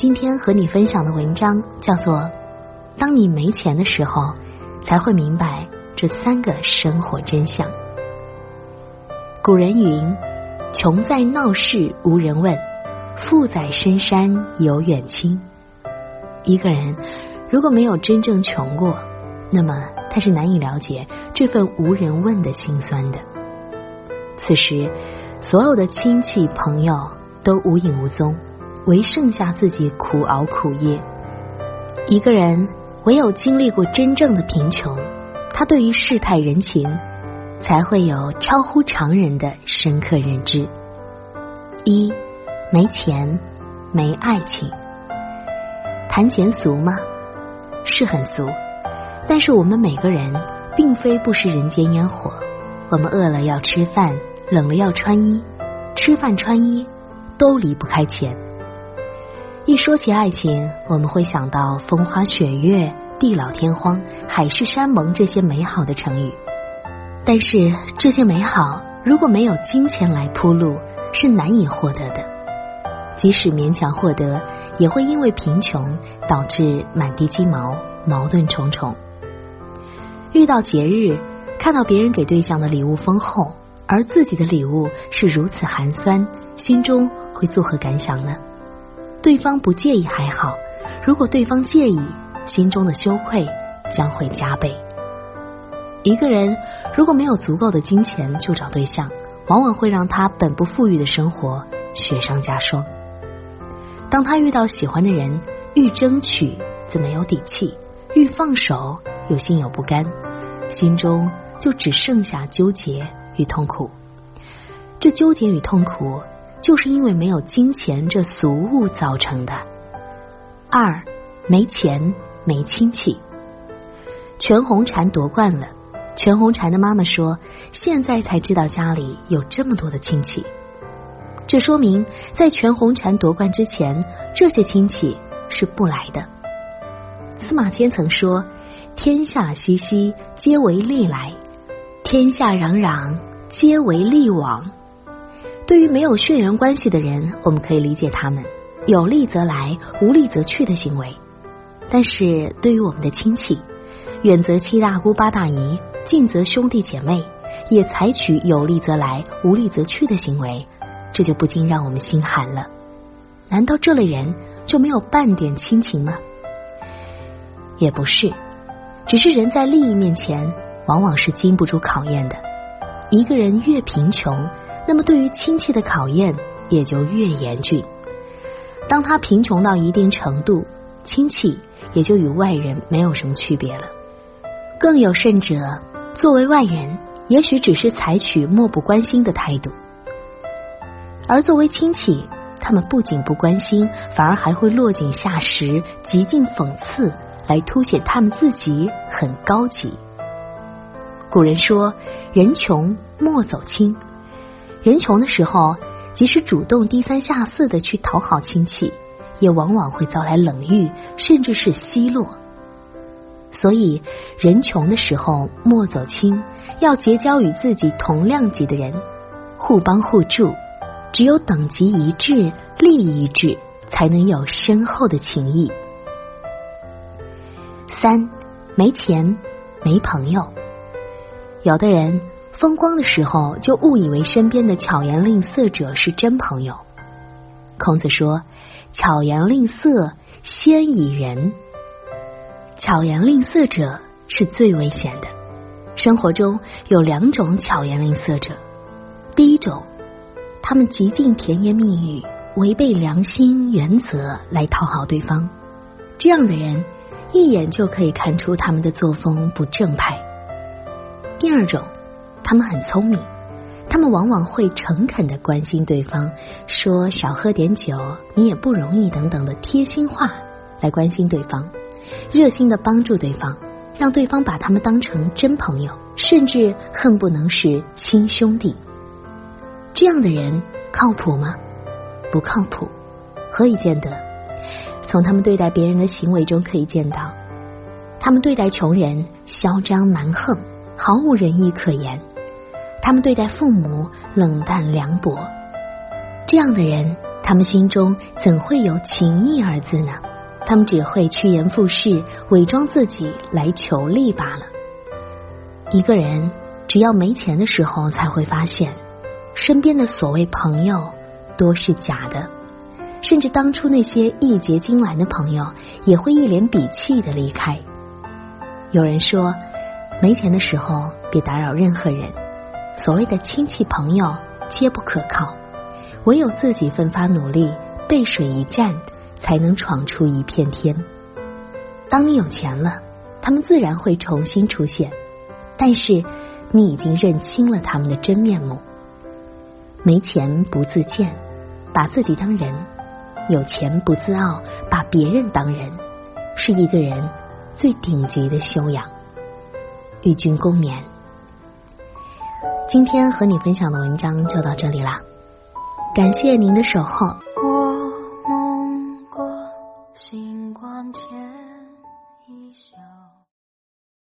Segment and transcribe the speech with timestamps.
[0.00, 2.14] 今天和你分享的文章叫做
[2.96, 4.32] 《当你没钱的时候，
[4.82, 7.68] 才会明白这三个生活真相》。
[9.42, 10.16] 古人云
[10.72, 12.56] ：“穷在闹市无人问，
[13.14, 15.38] 富在深山有远亲。”
[16.44, 16.96] 一个人
[17.50, 18.98] 如果没有真正穷过，
[19.50, 23.18] 那么他是难以了解这份无人问的心酸的。
[24.38, 24.90] 此时，
[25.42, 27.10] 所有的亲戚朋友
[27.44, 28.34] 都无影无踪。
[28.90, 31.00] 唯剩下自己苦熬苦夜。
[32.08, 32.66] 一个人
[33.04, 34.98] 唯有经历过真正的贫穷，
[35.54, 36.92] 他对于世态人情
[37.60, 40.68] 才会有超乎常人的深刻认知。
[41.84, 42.12] 一
[42.72, 43.38] 没钱，
[43.92, 44.68] 没爱情，
[46.08, 46.98] 谈钱俗吗？
[47.84, 48.48] 是很俗，
[49.28, 50.34] 但是我们每个人
[50.76, 52.32] 并非不食人间烟火。
[52.88, 54.16] 我们饿了要吃饭，
[54.50, 55.44] 冷了要穿衣，
[55.94, 56.88] 吃饭穿衣
[57.38, 58.36] 都离不开钱。
[59.70, 66.32] 一说起爱情，我们会想到风花雪月、地老天荒、海誓山盟这些美好的成语。
[67.24, 70.76] 但是这些美好如果没有金钱来铺路，
[71.12, 72.24] 是难以获得的。
[73.16, 74.40] 即使勉强获得，
[74.78, 78.96] 也会因为贫穷导致满地鸡毛、矛盾重重。
[80.32, 81.16] 遇到节日，
[81.60, 83.52] 看到别人给对象的礼物丰厚，
[83.86, 86.26] 而自己的礼物是如此寒酸，
[86.56, 88.34] 心中会作何感想呢？
[89.22, 90.56] 对方不介意还好，
[91.06, 92.00] 如果对方介意，
[92.46, 93.46] 心中的羞愧
[93.94, 94.74] 将会加倍。
[96.02, 96.56] 一个人
[96.96, 99.10] 如果没有足够的金钱就找对象，
[99.46, 101.64] 往往会让他本不富裕的生活
[101.94, 102.84] 雪上加霜。
[104.08, 105.40] 当他遇到喜欢的人，
[105.74, 106.56] 愈争取
[106.88, 107.74] 则没有底气，
[108.14, 108.98] 愈放手
[109.28, 110.04] 又心有不甘，
[110.70, 113.06] 心中就只剩下纠结
[113.36, 113.90] 与痛苦。
[114.98, 116.22] 这纠结与痛苦。
[116.62, 119.52] 就是因为没有金钱这俗物造成的。
[120.70, 121.02] 二，
[121.48, 123.18] 没钱没亲戚。
[124.38, 125.68] 全红婵夺冠了，
[126.16, 127.38] 全红婵的妈妈说，
[127.72, 130.44] 现在才知道家里有这么多的亲戚。
[131.46, 134.04] 这说明在全红婵夺冠之前，
[134.34, 135.16] 这些亲戚
[135.48, 136.24] 是不来的。
[137.44, 138.44] 司马迁曾说
[138.94, 141.32] ：“天下熙熙，皆为利来；
[142.04, 143.18] 天下攘攘，
[143.48, 144.70] 皆为利往。”
[145.70, 148.44] 对于没有血缘关系的人，我们可以理解他们
[148.88, 151.10] 有利则来，无利则去的行为；
[151.88, 153.56] 但是对于我们的亲戚，
[154.22, 157.22] 远则七大姑八大姨，近则兄弟姐妹，
[157.68, 160.66] 也采取有利则来，无利则去的行为，
[161.12, 162.66] 这就不禁让我们心寒了。
[163.48, 164.34] 难道这类人
[164.66, 166.14] 就没有半点亲情吗？
[167.78, 168.32] 也不是，
[169.06, 170.52] 只是人在利益面前，
[170.86, 172.34] 往往是经不住考验的。
[173.08, 174.36] 一个人越贫穷。
[174.90, 176.34] 那么，对于亲戚的考验
[176.68, 177.84] 也就越严峻。
[178.88, 180.66] 当他贫穷到一定程度，
[181.04, 181.60] 亲戚
[181.92, 183.84] 也就与外人没有什么区别了。
[184.80, 185.78] 更有甚者，
[186.16, 189.70] 作为外人，也许只是采取漠不关心的态度；
[191.28, 192.24] 而作为亲戚，
[192.58, 197.12] 他们不仅不关心，反而还会落井下石，极尽讽刺，
[197.46, 199.92] 来凸显他们自己很高级。
[201.30, 201.94] 古人说
[202.34, 203.94] ：“人穷莫走亲。”
[204.82, 205.76] 人穷的时候，
[206.14, 208.92] 即使主动低三下四的去讨好亲戚，
[209.38, 212.28] 也往往会遭来冷遇，甚至是奚落。
[213.52, 214.00] 所以，
[214.38, 216.42] 人穷的时候莫走亲，
[216.78, 218.94] 要结交与自己同量级的人，
[219.58, 220.54] 互帮互助。
[221.12, 223.58] 只有等级一致、利益一致，
[223.88, 225.70] 才能有深厚的情谊。
[228.00, 228.30] 三，
[228.76, 229.36] 没钱
[229.82, 230.46] 没朋友，
[231.64, 232.20] 有的人。
[232.60, 236.76] 风光的时候，就误以为身边的巧言令色者是真朋友。
[237.78, 238.42] 孔子说
[238.92, 240.12] ：“巧言令色，
[240.42, 241.54] 先以人。”
[242.76, 245.28] 巧言令色者是最危险的。
[245.96, 248.50] 生活中有两种巧言令色者，
[249.34, 249.82] 第一种，
[250.60, 252.22] 他们极尽甜言蜜语，
[252.56, 255.48] 违背良心原则来讨好对方。
[256.18, 256.84] 这样的人，
[257.32, 260.20] 一眼就可以看出他们的作风不正派。
[261.38, 261.82] 第二种。
[262.42, 263.18] 他们很聪明，
[263.88, 266.30] 他们往往会诚恳的关心对方，
[266.66, 267.98] 说少喝点酒，
[268.34, 270.32] 你也不容易等等的贴心话
[270.80, 271.68] 来关心对方，
[272.32, 273.56] 热心的帮助对方，
[273.98, 278.74] 让对方把他们当成真朋友，甚至恨不能是亲兄弟。
[279.94, 280.62] 这样的人
[280.92, 281.54] 靠谱吗？
[282.32, 282.88] 不靠谱。
[283.52, 284.16] 何以见得？
[285.06, 287.32] 从他们对待别人的行为中可以见到，
[288.20, 290.56] 他们对待穷人嚣张蛮横，
[290.96, 292.20] 毫无仁义可言；
[293.02, 295.38] 他们对待父母冷淡凉薄。
[296.46, 300.12] 这样的人，他们心中怎会有情义二字呢？
[300.66, 304.66] 他们只会趋炎附势，伪装自己来求利罢了。
[305.90, 306.50] 一个人
[306.86, 308.92] 只要没钱的时候，才会发现
[309.54, 311.10] 身边的所谓朋友
[311.56, 312.48] 多是假的。
[313.22, 315.66] 甚至当初那些义结金兰的朋友，
[316.04, 317.78] 也会一脸鄙弃的离开。
[318.92, 319.54] 有人说，
[320.22, 322.30] 没钱的时候别打扰任何人。
[323.04, 324.36] 所谓的亲戚朋友
[324.68, 325.54] 皆不可靠，
[326.24, 327.72] 唯有自己奋发努力，
[328.06, 328.94] 背水一战，
[329.40, 331.02] 才能闯出一片天。
[332.10, 333.00] 当你有钱了，
[333.40, 335.10] 他们自然会重新出现，
[335.78, 336.22] 但是
[336.72, 338.78] 你已经认清了他们的真面目。
[340.02, 341.34] 没钱不自贱，
[341.94, 342.74] 把自己当人。
[343.48, 345.90] 有钱不自傲，把别人当人，
[346.54, 347.26] 是一个人
[347.76, 349.06] 最顶级的修养。
[350.22, 350.98] 与君共勉。
[352.90, 355.20] 今天和你分享的文章就到这里啦，
[356.12, 357.28] 感谢您的守候。